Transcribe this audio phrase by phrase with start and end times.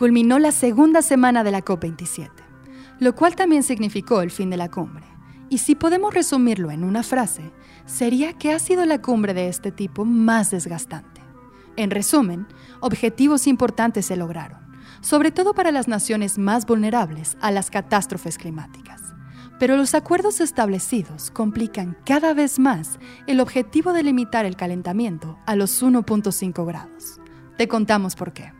[0.00, 2.30] culminó la segunda semana de la COP27,
[3.00, 5.04] lo cual también significó el fin de la cumbre.
[5.50, 7.52] Y si podemos resumirlo en una frase,
[7.84, 11.20] sería que ha sido la cumbre de este tipo más desgastante.
[11.76, 12.46] En resumen,
[12.80, 14.60] objetivos importantes se lograron,
[15.02, 19.02] sobre todo para las naciones más vulnerables a las catástrofes climáticas.
[19.58, 25.56] Pero los acuerdos establecidos complican cada vez más el objetivo de limitar el calentamiento a
[25.56, 27.20] los 1.5 grados.
[27.58, 28.59] Te contamos por qué.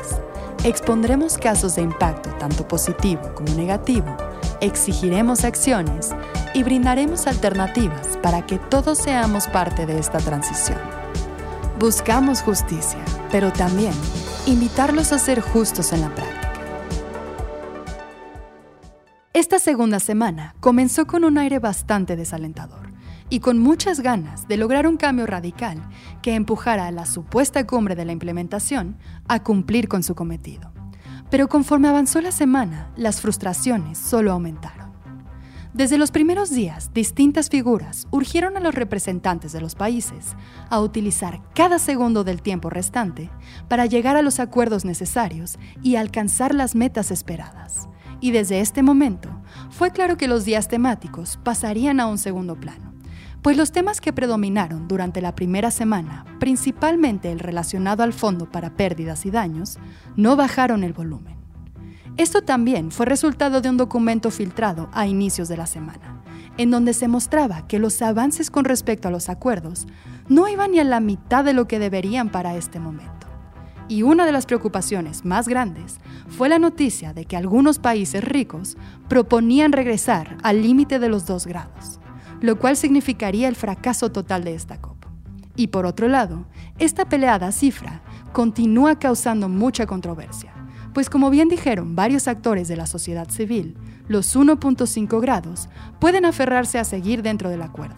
[0.63, 4.15] Expondremos casos de impacto tanto positivo como negativo,
[4.61, 6.11] exigiremos acciones
[6.53, 10.77] y brindaremos alternativas para que todos seamos parte de esta transición.
[11.79, 13.93] Buscamos justicia, pero también
[14.45, 16.53] invitarlos a ser justos en la práctica.
[19.33, 22.90] Esta segunda semana comenzó con un aire bastante desalentador
[23.31, 25.81] y con muchas ganas de lograr un cambio radical
[26.21, 30.73] que empujara a la supuesta cumbre de la implementación a cumplir con su cometido.
[31.31, 34.91] Pero conforme avanzó la semana, las frustraciones solo aumentaron.
[35.73, 40.35] Desde los primeros días, distintas figuras urgieron a los representantes de los países
[40.69, 43.29] a utilizar cada segundo del tiempo restante
[43.69, 47.87] para llegar a los acuerdos necesarios y alcanzar las metas esperadas.
[48.19, 49.29] Y desde este momento,
[49.69, 52.90] fue claro que los días temáticos pasarían a un segundo plano
[53.41, 58.75] pues los temas que predominaron durante la primera semana, principalmente el relacionado al Fondo para
[58.75, 59.79] Pérdidas y Daños,
[60.15, 61.37] no bajaron el volumen.
[62.17, 66.21] Esto también fue resultado de un documento filtrado a inicios de la semana,
[66.57, 69.87] en donde se mostraba que los avances con respecto a los acuerdos
[70.27, 73.27] no iban ni a la mitad de lo que deberían para este momento.
[73.87, 75.99] Y una de las preocupaciones más grandes
[76.29, 78.77] fue la noticia de que algunos países ricos
[79.09, 82.00] proponían regresar al límite de los dos grados
[82.41, 85.05] lo cual significaría el fracaso total de esta COP.
[85.55, 86.45] Y por otro lado,
[86.79, 88.01] esta peleada cifra
[88.33, 90.53] continúa causando mucha controversia,
[90.93, 95.69] pues como bien dijeron varios actores de la sociedad civil, los 1.5 grados
[95.99, 97.95] pueden aferrarse a seguir dentro del acuerdo,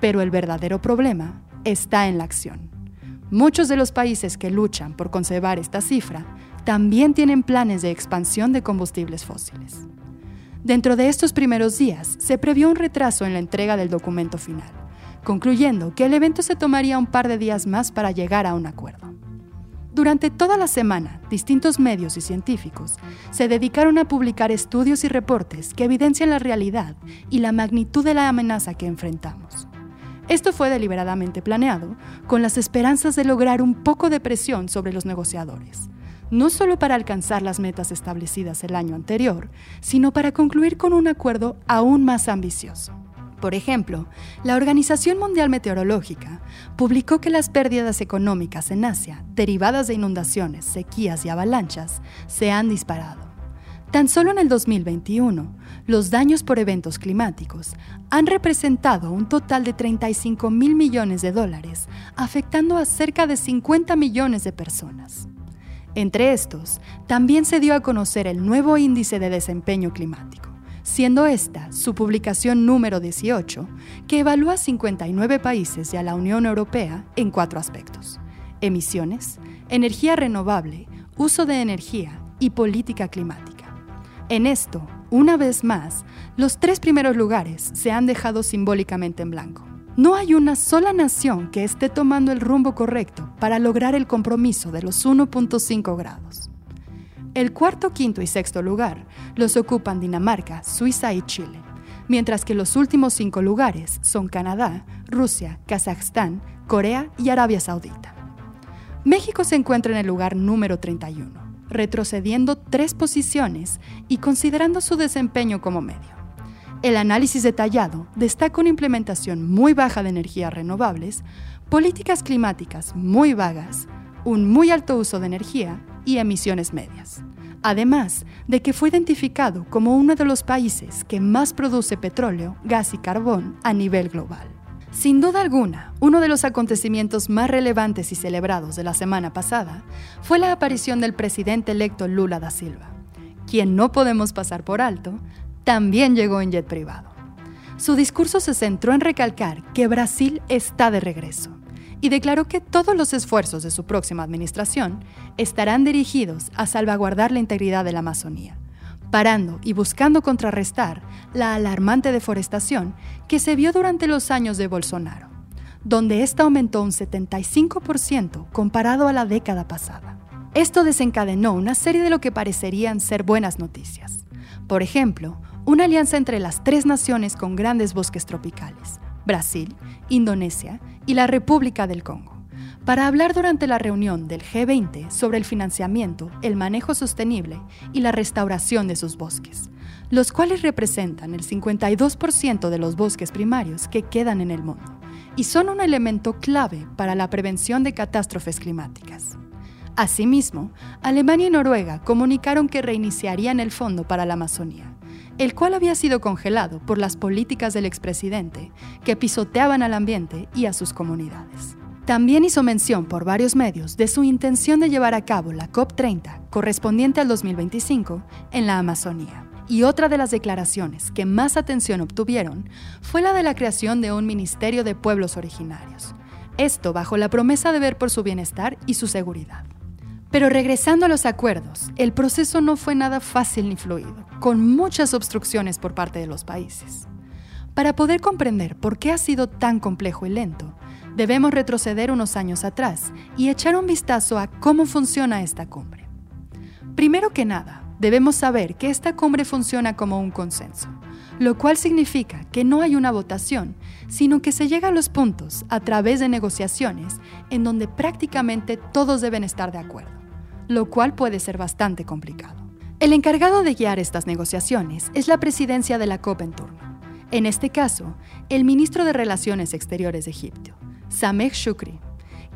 [0.00, 2.70] pero el verdadero problema está en la acción.
[3.30, 6.26] Muchos de los países que luchan por conservar esta cifra
[6.64, 9.88] también tienen planes de expansión de combustibles fósiles.
[10.68, 14.68] Dentro de estos primeros días se previó un retraso en la entrega del documento final,
[15.24, 18.66] concluyendo que el evento se tomaría un par de días más para llegar a un
[18.66, 19.14] acuerdo.
[19.94, 22.96] Durante toda la semana, distintos medios y científicos
[23.30, 26.96] se dedicaron a publicar estudios y reportes que evidencian la realidad
[27.30, 29.68] y la magnitud de la amenaza que enfrentamos.
[30.28, 31.96] Esto fue deliberadamente planeado
[32.26, 35.88] con las esperanzas de lograr un poco de presión sobre los negociadores,
[36.30, 39.50] no solo para alcanzar las metas establecidas el año anterior,
[39.80, 42.92] sino para concluir con un acuerdo aún más ambicioso.
[43.40, 44.08] Por ejemplo,
[44.42, 46.42] la Organización Mundial Meteorológica
[46.76, 52.68] publicó que las pérdidas económicas en Asia, derivadas de inundaciones, sequías y avalanchas, se han
[52.68, 53.28] disparado.
[53.92, 55.54] Tan solo en el 2021,
[55.86, 57.74] los daños por eventos climáticos
[58.10, 63.96] han representado un total de 35 mil millones de dólares, afectando a cerca de 50
[63.96, 65.28] millones de personas.
[65.94, 70.50] Entre estos, también se dio a conocer el nuevo índice de desempeño climático,
[70.82, 73.68] siendo esta su publicación número 18,
[74.06, 78.20] que evalúa 59 países y a la Unión Europea en cuatro aspectos.
[78.60, 79.38] Emisiones,
[79.68, 83.66] energía renovable, uso de energía y política climática.
[84.28, 86.04] En esto, una vez más,
[86.36, 89.64] los tres primeros lugares se han dejado simbólicamente en blanco.
[89.98, 94.70] No hay una sola nación que esté tomando el rumbo correcto para lograr el compromiso
[94.70, 96.50] de los 1.5 grados.
[97.34, 101.60] El cuarto, quinto y sexto lugar los ocupan Dinamarca, Suiza y Chile,
[102.06, 108.14] mientras que los últimos cinco lugares son Canadá, Rusia, Kazajstán, Corea y Arabia Saudita.
[109.04, 111.28] México se encuentra en el lugar número 31,
[111.68, 116.17] retrocediendo tres posiciones y considerando su desempeño como medio.
[116.80, 121.24] El análisis detallado destaca una implementación muy baja de energías renovables,
[121.68, 123.88] políticas climáticas muy vagas,
[124.24, 127.20] un muy alto uso de energía y emisiones medias.
[127.62, 132.94] Además de que fue identificado como uno de los países que más produce petróleo, gas
[132.94, 134.46] y carbón a nivel global.
[134.92, 139.82] Sin duda alguna, uno de los acontecimientos más relevantes y celebrados de la semana pasada
[140.22, 142.88] fue la aparición del presidente electo Lula da Silva,
[143.48, 145.18] quien no podemos pasar por alto,
[145.68, 147.10] también llegó en jet privado.
[147.76, 151.50] Su discurso se centró en recalcar que Brasil está de regreso
[152.00, 155.04] y declaró que todos los esfuerzos de su próxima administración
[155.36, 158.56] estarán dirigidos a salvaguardar la integridad de la Amazonía,
[159.10, 161.02] parando y buscando contrarrestar
[161.34, 162.94] la alarmante deforestación
[163.28, 165.28] que se vio durante los años de Bolsonaro,
[165.84, 170.18] donde ésta aumentó un 75% comparado a la década pasada.
[170.54, 174.24] Esto desencadenó una serie de lo que parecerían ser buenas noticias.
[174.66, 175.38] Por ejemplo,
[175.68, 179.76] una alianza entre las tres naciones con grandes bosques tropicales, Brasil,
[180.08, 182.42] Indonesia y la República del Congo,
[182.86, 187.60] para hablar durante la reunión del G20 sobre el financiamiento, el manejo sostenible
[187.92, 189.68] y la restauración de sus bosques,
[190.08, 194.98] los cuales representan el 52% de los bosques primarios que quedan en el mundo
[195.36, 199.36] y son un elemento clave para la prevención de catástrofes climáticas.
[199.96, 200.72] Asimismo,
[201.02, 204.94] Alemania y Noruega comunicaron que reiniciarían el Fondo para la Amazonía,
[205.38, 208.72] el cual había sido congelado por las políticas del expresidente
[209.04, 211.76] que pisoteaban al ambiente y a sus comunidades.
[212.04, 216.48] También hizo mención por varios medios de su intención de llevar a cabo la COP30,
[216.48, 219.46] correspondiente al 2025, en la Amazonía.
[219.68, 222.70] Y otra de las declaraciones que más atención obtuvieron
[223.02, 226.14] fue la de la creación de un Ministerio de Pueblos Originarios.
[226.56, 229.64] Esto bajo la promesa de ver por su bienestar y su seguridad.
[230.30, 235.14] Pero regresando a los acuerdos, el proceso no fue nada fácil ni fluido, con muchas
[235.14, 237.08] obstrucciones por parte de los países.
[237.72, 240.74] Para poder comprender por qué ha sido tan complejo y lento,
[241.16, 246.06] debemos retroceder unos años atrás y echar un vistazo a cómo funciona esta cumbre.
[246.94, 250.88] Primero que nada, debemos saber que esta cumbre funciona como un consenso,
[251.38, 253.76] lo cual significa que no hay una votación,
[254.08, 257.16] sino que se llega a los puntos a través de negociaciones
[257.48, 260.17] en donde prácticamente todos deben estar de acuerdo
[260.68, 262.68] lo cual puede ser bastante complicado.
[263.00, 266.78] El encargado de guiar estas negociaciones es la presidencia de la COP en turno.
[267.30, 268.16] En este caso,
[268.48, 270.72] el ministro de Relaciones Exteriores de Egipto,
[271.08, 272.00] Sameh Shukri,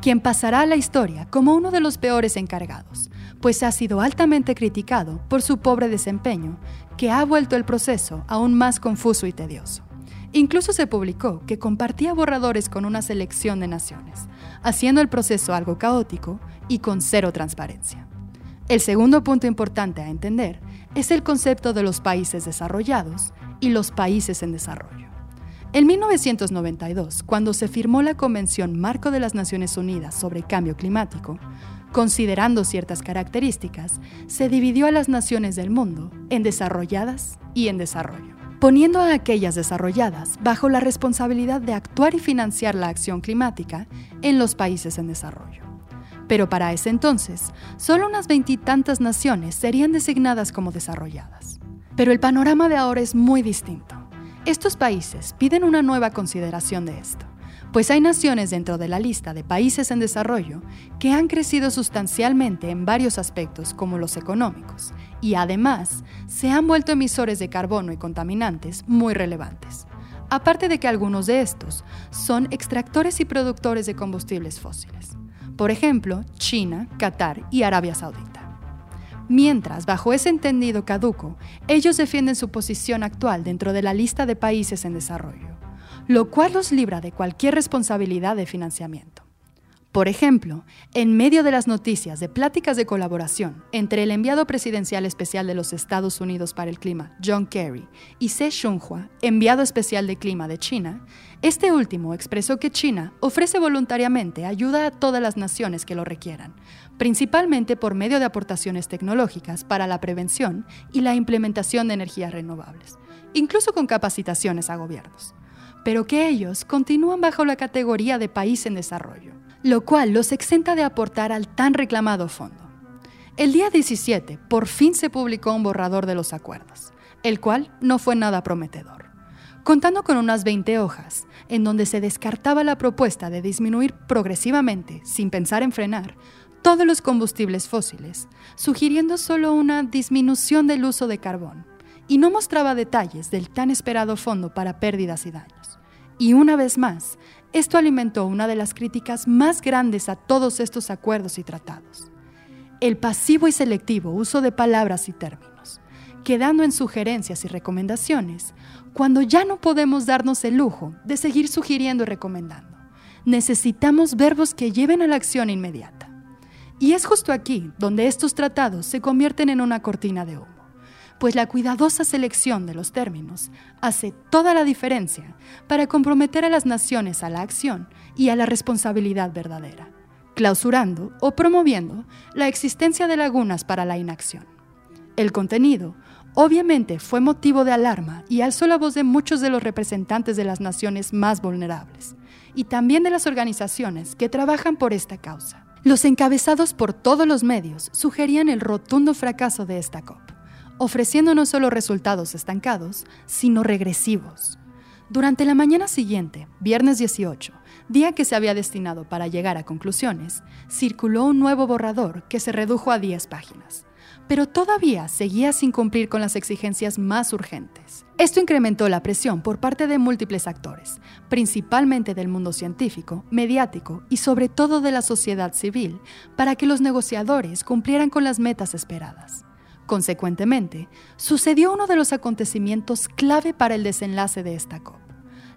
[0.01, 4.53] quien pasará a la historia como uno de los peores encargados, pues ha sido altamente
[4.53, 6.59] criticado por su pobre desempeño,
[6.97, 9.83] que ha vuelto el proceso aún más confuso y tedioso.
[10.33, 14.27] Incluso se publicó que compartía borradores con una selección de naciones,
[14.63, 18.07] haciendo el proceso algo caótico y con cero transparencia.
[18.69, 20.59] El segundo punto importante a entender
[20.95, 25.07] es el concepto de los países desarrollados y los países en desarrollo.
[25.73, 31.39] En 1992, cuando se firmó la Convención Marco de las Naciones Unidas sobre Cambio Climático,
[31.91, 38.35] considerando ciertas características, se dividió a las naciones del mundo en desarrolladas y en desarrollo,
[38.59, 43.87] poniendo a aquellas desarrolladas bajo la responsabilidad de actuar y financiar la acción climática
[44.21, 45.72] en los países en desarrollo
[46.27, 51.59] pero para ese entonces, solo unas veintitantas naciones serían designadas como desarrolladas.
[51.95, 53.95] Pero el panorama de ahora es muy distinto.
[54.45, 57.25] Estos países piden una nueva consideración de esto,
[57.71, 60.61] pues hay naciones dentro de la lista de países en desarrollo
[60.99, 66.91] que han crecido sustancialmente en varios aspectos como los económicos, y además se han vuelto
[66.91, 69.87] emisores de carbono y contaminantes muy relevantes
[70.29, 75.15] aparte de que algunos de estos son extractores y productores de combustibles fósiles
[75.63, 78.59] por ejemplo, China, Qatar y Arabia Saudita.
[79.29, 81.37] Mientras, bajo ese entendido caduco,
[81.69, 85.47] ellos defienden su posición actual dentro de la lista de países en desarrollo,
[86.05, 89.22] lo cual los libra de cualquier responsabilidad de financiamiento.
[89.93, 95.05] Por ejemplo, en medio de las noticias de pláticas de colaboración entre el enviado presidencial
[95.05, 100.07] especial de los Estados Unidos para el Clima, John Kerry, y Se Shunhua, enviado especial
[100.07, 101.05] de Clima de China,
[101.43, 106.55] este último expresó que China ofrece voluntariamente ayuda a todas las naciones que lo requieran,
[106.97, 112.97] principalmente por medio de aportaciones tecnológicas para la prevención y la implementación de energías renovables,
[113.33, 115.35] incluso con capacitaciones a gobiernos,
[115.85, 120.75] pero que ellos continúan bajo la categoría de país en desarrollo lo cual los exenta
[120.75, 122.69] de aportar al tan reclamado fondo.
[123.37, 126.91] El día 17 por fin se publicó un borrador de los acuerdos,
[127.23, 129.09] el cual no fue nada prometedor,
[129.63, 135.29] contando con unas 20 hojas, en donde se descartaba la propuesta de disminuir progresivamente, sin
[135.29, 136.15] pensar en frenar,
[136.61, 141.65] todos los combustibles fósiles, sugiriendo solo una disminución del uso de carbón,
[142.07, 145.79] y no mostraba detalles del tan esperado fondo para pérdidas y daños.
[146.19, 147.17] Y una vez más,
[147.53, 152.11] esto alimentó una de las críticas más grandes a todos estos acuerdos y tratados.
[152.81, 155.79] El pasivo y selectivo uso de palabras y términos,
[156.23, 158.55] quedando en sugerencias y recomendaciones,
[158.93, 162.77] cuando ya no podemos darnos el lujo de seguir sugiriendo y recomendando.
[163.23, 166.09] Necesitamos verbos que lleven a la acción inmediata.
[166.79, 170.62] Y es justo aquí donde estos tratados se convierten en una cortina de humo,
[171.19, 173.51] pues la cuidadosa selección de los términos
[173.81, 175.35] hace toda la diferencia
[175.67, 179.89] para comprometer a las naciones a la acción y a la responsabilidad verdadera,
[180.35, 184.45] clausurando o promoviendo la existencia de lagunas para la inacción.
[185.15, 185.95] El contenido
[186.33, 190.43] obviamente fue motivo de alarma y alzó la voz de muchos de los representantes de
[190.43, 192.15] las naciones más vulnerables
[192.55, 195.65] y también de las organizaciones que trabajan por esta causa.
[195.83, 200.21] Los encabezados por todos los medios sugerían el rotundo fracaso de esta COP,
[200.77, 204.57] ofreciendo no solo resultados estancados, sino regresivos.
[205.09, 207.53] Durante la mañana siguiente, viernes 18,
[207.89, 212.51] día que se había destinado para llegar a conclusiones, circuló un nuevo borrador que se
[212.51, 213.85] redujo a 10 páginas
[214.27, 218.05] pero todavía seguía sin cumplir con las exigencias más urgentes.
[218.17, 220.99] Esto incrementó la presión por parte de múltiples actores,
[221.29, 225.99] principalmente del mundo científico, mediático y sobre todo de la sociedad civil,
[226.35, 229.45] para que los negociadores cumplieran con las metas esperadas.
[229.85, 230.87] Consecuentemente,
[231.17, 235.01] sucedió uno de los acontecimientos clave para el desenlace de esta COP.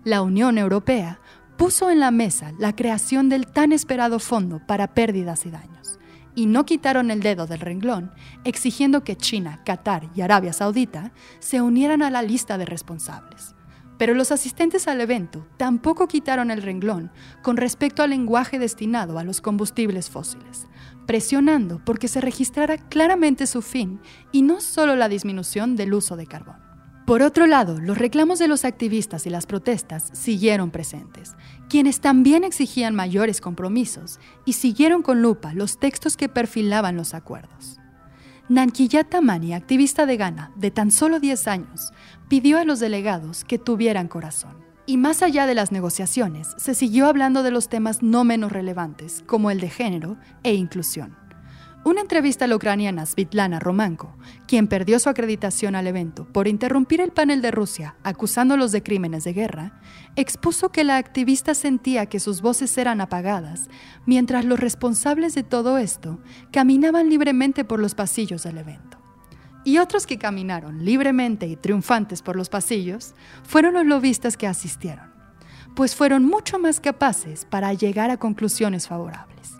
[0.04, 1.20] La Unión Europea
[1.56, 5.98] puso en la mesa la creación del tan esperado Fondo para Pérdidas y Daños
[6.36, 8.12] y no quitaron el dedo del renglón,
[8.44, 13.55] exigiendo que China, Qatar y Arabia Saudita se unieran a la lista de responsables.
[13.98, 17.10] Pero los asistentes al evento tampoco quitaron el renglón
[17.42, 20.66] con respecto al lenguaje destinado a los combustibles fósiles,
[21.06, 24.00] presionando porque se registrara claramente su fin
[24.32, 26.66] y no solo la disminución del uso de carbón.
[27.06, 31.36] Por otro lado, los reclamos de los activistas y las protestas siguieron presentes,
[31.68, 37.78] quienes también exigían mayores compromisos y siguieron con lupa los textos que perfilaban los acuerdos.
[38.48, 41.92] Nankiyata Mani, activista de Ghana de tan solo 10 años,
[42.28, 44.56] pidió a los delegados que tuvieran corazón.
[44.84, 49.24] Y más allá de las negociaciones, se siguió hablando de los temas no menos relevantes,
[49.26, 51.16] como el de género e inclusión.
[51.84, 54.16] Una entrevista a la ucraniana Svitlana Romanko,
[54.48, 59.22] quien perdió su acreditación al evento por interrumpir el panel de Rusia acusándolos de crímenes
[59.22, 59.80] de guerra,
[60.16, 63.68] expuso que la activista sentía que sus voces eran apagadas,
[64.04, 66.18] mientras los responsables de todo esto
[66.50, 68.95] caminaban libremente por los pasillos del evento.
[69.66, 75.12] Y otros que caminaron libremente y triunfantes por los pasillos fueron los lobistas que asistieron,
[75.74, 79.54] pues fueron mucho más capaces para llegar a conclusiones favorables.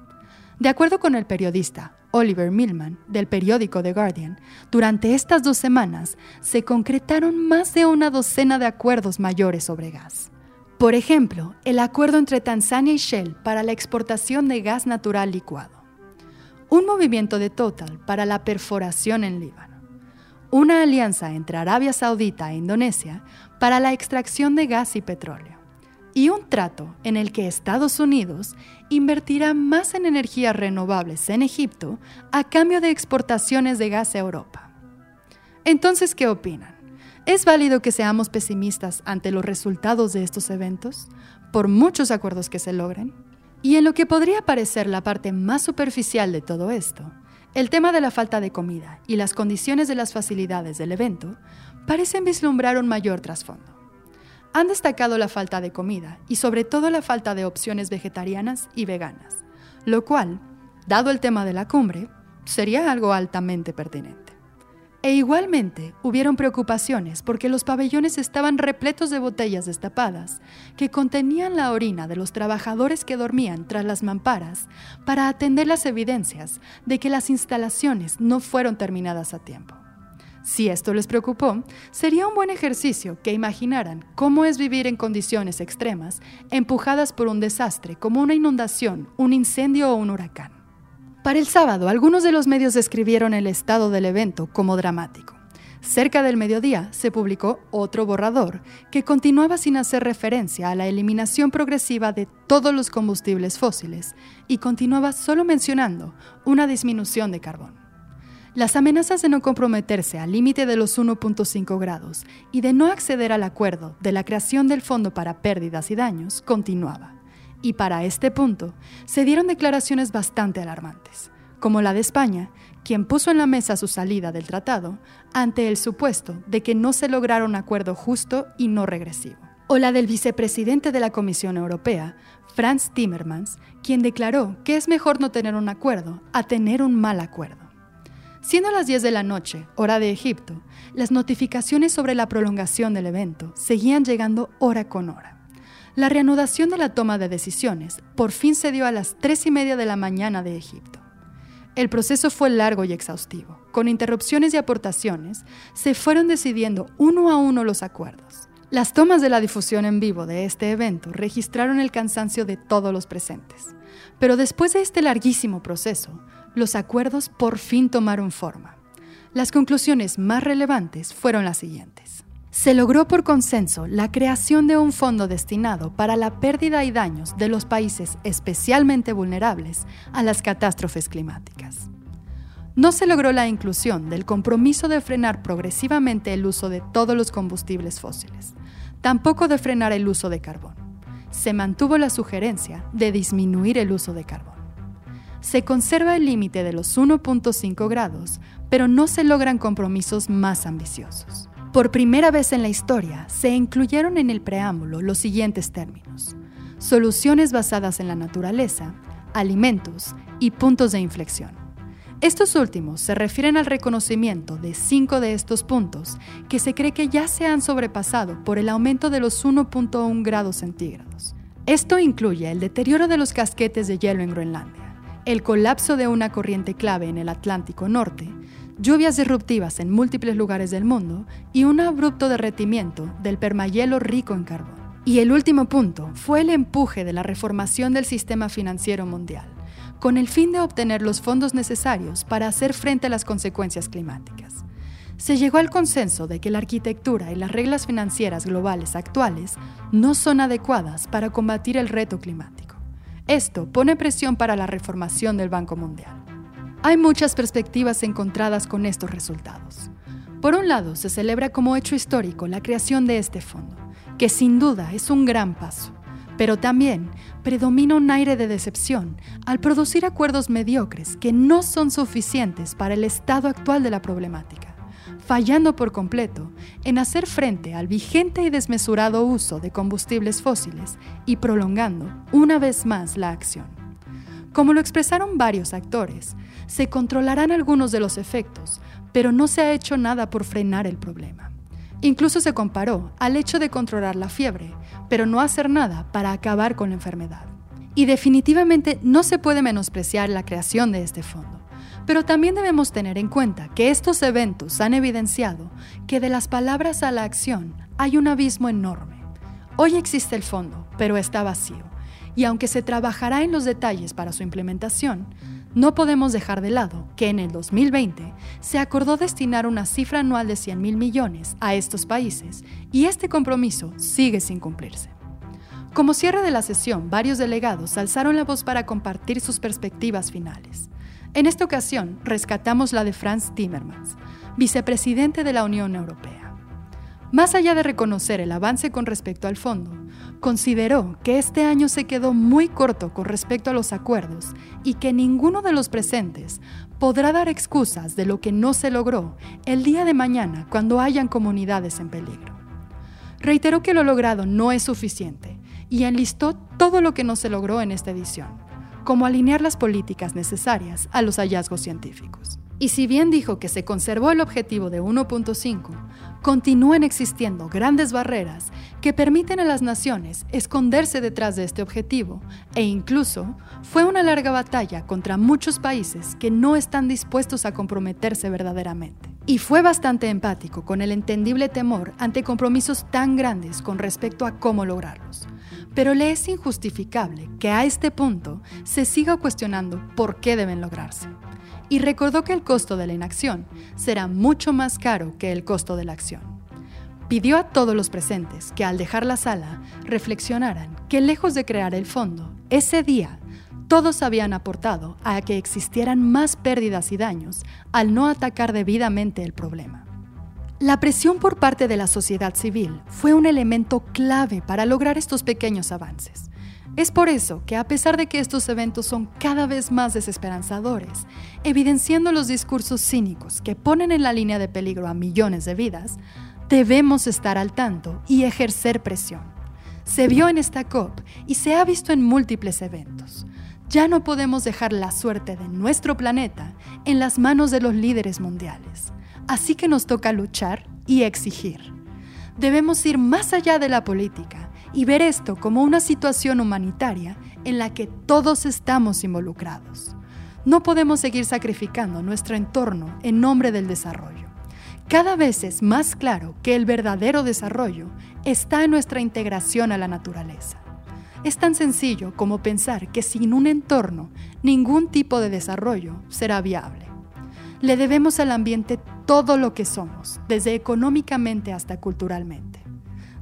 [0.61, 4.39] De acuerdo con el periodista Oliver Millman, del periódico The Guardian,
[4.71, 10.31] durante estas dos semanas se concretaron más de una docena de acuerdos mayores sobre gas.
[10.79, 15.83] Por ejemplo, el acuerdo entre Tanzania y Shell para la exportación de gas natural licuado,
[16.69, 19.66] un movimiento de Total para la perforación en Líbano,
[20.51, 23.23] una alianza entre Arabia Saudita e Indonesia
[23.59, 25.57] para la extracción de gas y petróleo
[26.17, 28.57] y un trato en el que Estados Unidos
[28.89, 31.99] invertirá más en energías renovables en Egipto
[32.33, 34.71] a cambio de exportaciones de gas a Europa.
[35.67, 36.75] Entonces, ¿qué opinan?
[37.27, 41.09] ¿Es válido que seamos pesimistas ante los resultados de estos eventos,
[41.53, 43.13] por muchos acuerdos que se logren?
[43.61, 47.13] Y en lo que podría parecer la parte más superficial de todo esto,
[47.57, 51.39] el tema de la falta de comida y las condiciones de las facilidades del evento
[51.87, 53.75] parecen vislumbrar un mayor trasfondo
[54.53, 58.87] han destacado la falta de comida y sobre todo la falta de opciones vegetarianas y
[58.87, 59.45] veganas,
[59.85, 60.41] lo cual,
[60.87, 62.09] dado el tema de la cumbre,
[62.47, 64.26] sería algo altamente pertinente.
[65.07, 70.41] E igualmente hubieron preocupaciones porque los pabellones estaban repletos de botellas destapadas
[70.77, 74.67] que contenían la orina de los trabajadores que dormían tras las mamparas
[75.05, 79.77] para atender las evidencias de que las instalaciones no fueron terminadas a tiempo.
[80.43, 85.61] Si esto les preocupó, sería un buen ejercicio que imaginaran cómo es vivir en condiciones
[85.61, 86.21] extremas,
[86.51, 90.56] empujadas por un desastre como una inundación, un incendio o un huracán.
[91.27, 95.35] Para el sábado, algunos de los medios describieron el estado del evento como dramático.
[95.81, 101.51] Cerca del mediodía se publicó otro borrador que continuaba sin hacer referencia a la eliminación
[101.51, 104.15] progresiva de todos los combustibles fósiles
[104.47, 106.15] y continuaba solo mencionando
[106.45, 107.75] una disminución de carbón.
[108.55, 113.33] Las amenazas de no comprometerse al límite de los 1.5 grados y de no acceder
[113.33, 117.17] al acuerdo de la creación del Fondo para Pérdidas y Daños continuaba.
[117.63, 122.51] Y para este punto se dieron declaraciones bastante alarmantes, como la de España,
[122.85, 124.99] quien puso en la mesa su salida del tratado
[125.33, 129.37] ante el supuesto de que no se lograra un acuerdo justo y no regresivo.
[129.69, 132.17] O la del vicepresidente de la Comisión Europea,
[132.55, 137.21] Franz Timmermans, quien declaró que es mejor no tener un acuerdo a tener un mal
[137.21, 137.67] acuerdo
[138.47, 140.63] Siendo las 10 de la noche, hora de Egipto,
[140.95, 145.36] las notificaciones sobre la prolongación del evento seguían llegando hora con hora.
[145.97, 149.51] La reanudación de la toma de decisiones por fin se dio a las 3 y
[149.51, 151.01] media de la mañana de Egipto.
[151.75, 153.59] El proceso fue largo y exhaustivo.
[153.73, 158.51] Con interrupciones y aportaciones, se fueron decidiendo uno a uno los acuerdos.
[158.69, 162.93] Las tomas de la difusión en vivo de este evento registraron el cansancio de todos
[162.93, 163.75] los presentes.
[164.19, 166.21] Pero después de este larguísimo proceso,
[166.55, 168.77] los acuerdos por fin tomaron forma.
[169.33, 172.26] Las conclusiones más relevantes fueron las siguientes.
[172.51, 177.37] Se logró por consenso la creación de un fondo destinado para la pérdida y daños
[177.37, 181.91] de los países especialmente vulnerables a las catástrofes climáticas.
[182.75, 187.31] No se logró la inclusión del compromiso de frenar progresivamente el uso de todos los
[187.31, 188.55] combustibles fósiles,
[189.01, 190.75] tampoco de frenar el uso de carbón.
[191.31, 194.57] Se mantuvo la sugerencia de disminuir el uso de carbón.
[195.41, 201.49] Se conserva el límite de los 1.5 grados, pero no se logran compromisos más ambiciosos.
[201.77, 206.35] Por primera vez en la historia, se incluyeron en el preámbulo los siguientes términos.
[206.79, 208.95] Soluciones basadas en la naturaleza,
[209.35, 211.51] alimentos y puntos de inflexión.
[212.23, 216.17] Estos últimos se refieren al reconocimiento de cinco de estos puntos
[216.49, 220.57] que se cree que ya se han sobrepasado por el aumento de los 1.1 grados
[220.57, 221.35] centígrados.
[221.67, 226.33] Esto incluye el deterioro de los casquetes de hielo en Groenlandia, el colapso de una
[226.33, 228.33] corriente clave en el Atlántico Norte,
[228.79, 234.45] lluvias disruptivas en múltiples lugares del mundo y un abrupto derretimiento del permahielo rico en
[234.45, 234.75] carbón.
[235.05, 239.47] Y el último punto fue el empuje de la reformación del sistema financiero mundial,
[240.01, 244.65] con el fin de obtener los fondos necesarios para hacer frente a las consecuencias climáticas.
[245.17, 249.55] Se llegó al consenso de que la arquitectura y las reglas financieras globales actuales
[249.91, 252.77] no son adecuadas para combatir el reto climático.
[253.27, 256.36] Esto pone presión para la reformación del Banco Mundial.
[256.87, 259.91] Hay muchas perspectivas encontradas con estos resultados.
[260.41, 263.75] Por un lado, se celebra como hecho histórico la creación de este fondo,
[264.19, 265.93] que sin duda es un gran paso,
[266.39, 267.11] pero también
[267.43, 273.03] predomina un aire de decepción al producir acuerdos mediocres que no son suficientes para el
[273.03, 274.77] estado actual de la problemática,
[275.19, 276.53] fallando por completo
[276.85, 282.87] en hacer frente al vigente y desmesurado uso de combustibles fósiles y prolongando una vez
[282.87, 283.67] más la acción.
[284.53, 286.35] Como lo expresaron varios actores,
[286.67, 288.81] se controlarán algunos de los efectos,
[289.13, 291.51] pero no se ha hecho nada por frenar el problema.
[292.03, 294.75] Incluso se comparó al hecho de controlar la fiebre,
[295.09, 297.47] pero no hacer nada para acabar con la enfermedad.
[297.95, 301.63] Y definitivamente no se puede menospreciar la creación de este fondo.
[302.05, 305.71] Pero también debemos tener en cuenta que estos eventos han evidenciado
[306.07, 309.17] que de las palabras a la acción hay un abismo enorme.
[309.77, 311.96] Hoy existe el fondo, pero está vacío.
[312.37, 315.27] Y aunque se trabajará en los detalles para su implementación,
[315.75, 320.47] no podemos dejar de lado que en el 2020 se acordó destinar una cifra anual
[320.47, 325.11] de 100 mil millones a estos países y este compromiso sigue sin cumplirse.
[325.93, 330.91] Como cierre de la sesión, varios delegados alzaron la voz para compartir sus perspectivas finales.
[331.33, 334.17] En esta ocasión, rescatamos la de Franz Timmermans,
[334.57, 336.55] vicepresidente de la Unión Europea.
[337.33, 340.06] Más allá de reconocer el avance con respecto al fondo,
[340.47, 344.55] consideró que este año se quedó muy corto con respecto a los acuerdos
[344.85, 346.61] y que ninguno de los presentes
[347.01, 351.27] podrá dar excusas de lo que no se logró el día de mañana cuando hayan
[351.27, 352.57] comunidades en peligro.
[353.41, 357.81] Reiteró que lo logrado no es suficiente y enlistó todo lo que no se logró
[357.81, 358.51] en esta edición,
[359.03, 362.61] como alinear las políticas necesarias a los hallazgos científicos.
[362.79, 365.91] Y si bien dijo que se conservó el objetivo de 1.5,
[366.43, 372.43] continúan existiendo grandes barreras que permiten a las naciones esconderse detrás de este objetivo
[372.75, 378.51] e incluso fue una larga batalla contra muchos países que no están dispuestos a comprometerse
[378.51, 379.35] verdaderamente.
[379.47, 384.59] Y fue bastante empático con el entendible temor ante compromisos tan grandes con respecto a
[384.59, 385.47] cómo lograrlos.
[385.95, 391.29] Pero le es injustificable que a este punto se siga cuestionando por qué deben lograrse
[391.89, 395.97] y recordó que el costo de la inacción será mucho más caro que el costo
[395.97, 396.43] de la acción.
[397.29, 401.95] Pidió a todos los presentes que al dejar la sala reflexionaran que lejos de crear
[401.95, 403.41] el fondo, ese día
[403.89, 409.53] todos habían aportado a que existieran más pérdidas y daños al no atacar debidamente el
[409.53, 410.05] problema.
[410.79, 415.43] La presión por parte de la sociedad civil fue un elemento clave para lograr estos
[415.43, 416.51] pequeños avances.
[416.97, 421.27] Es por eso que a pesar de que estos eventos son cada vez más desesperanzadores,
[421.63, 426.17] evidenciando los discursos cínicos que ponen en la línea de peligro a millones de vidas,
[426.71, 429.43] debemos estar al tanto y ejercer presión.
[430.05, 433.47] Se vio en esta COP y se ha visto en múltiples eventos.
[433.91, 436.73] Ya no podemos dejar la suerte de nuestro planeta
[437.05, 439.13] en las manos de los líderes mundiales.
[439.49, 441.93] Así que nos toca luchar y exigir.
[442.57, 444.66] Debemos ir más allá de la política
[444.97, 450.17] y ver esto como una situación humanitaria en la que todos estamos involucrados.
[450.65, 454.49] No podemos seguir sacrificando nuestro entorno en nombre del desarrollo.
[455.07, 458.09] Cada vez es más claro que el verdadero desarrollo
[458.47, 460.79] está en nuestra integración a la naturaleza.
[461.45, 464.31] Es tan sencillo como pensar que sin un entorno
[464.63, 467.07] ningún tipo de desarrollo será viable.
[467.83, 472.86] Le debemos al ambiente todo lo que somos, desde económicamente hasta culturalmente.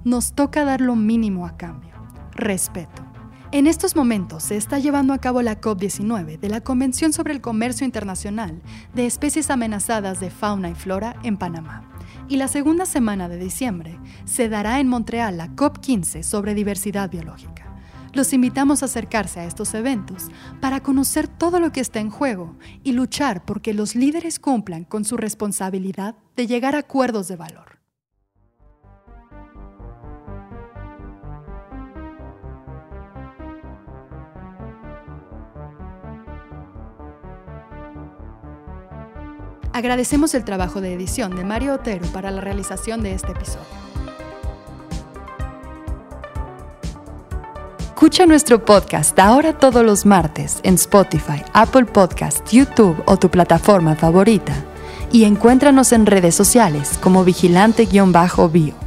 [0.05, 1.95] Nos toca dar lo mínimo a cambio,
[2.33, 3.03] respeto.
[3.53, 7.41] En estos momentos se está llevando a cabo la COP19 de la Convención sobre el
[7.41, 8.61] Comercio Internacional
[8.93, 11.89] de Especies Amenazadas de Fauna y Flora en Panamá.
[12.29, 17.75] Y la segunda semana de diciembre se dará en Montreal la COP15 sobre diversidad biológica.
[18.13, 20.29] Los invitamos a acercarse a estos eventos
[20.61, 25.07] para conocer todo lo que está en juego y luchar porque los líderes cumplan con
[25.07, 27.74] su responsabilidad de llegar a acuerdos de valor.
[39.75, 43.67] Agradecemos el trabajo de edición de Mario Otero para la realización de este episodio.
[47.81, 53.97] Escucha nuestro podcast ahora todos los martes en Spotify, Apple Podcast, YouTube o tu plataforma
[53.97, 54.55] favorita.
[55.11, 58.84] Y encuéntranos en redes sociales como vigilante-bio.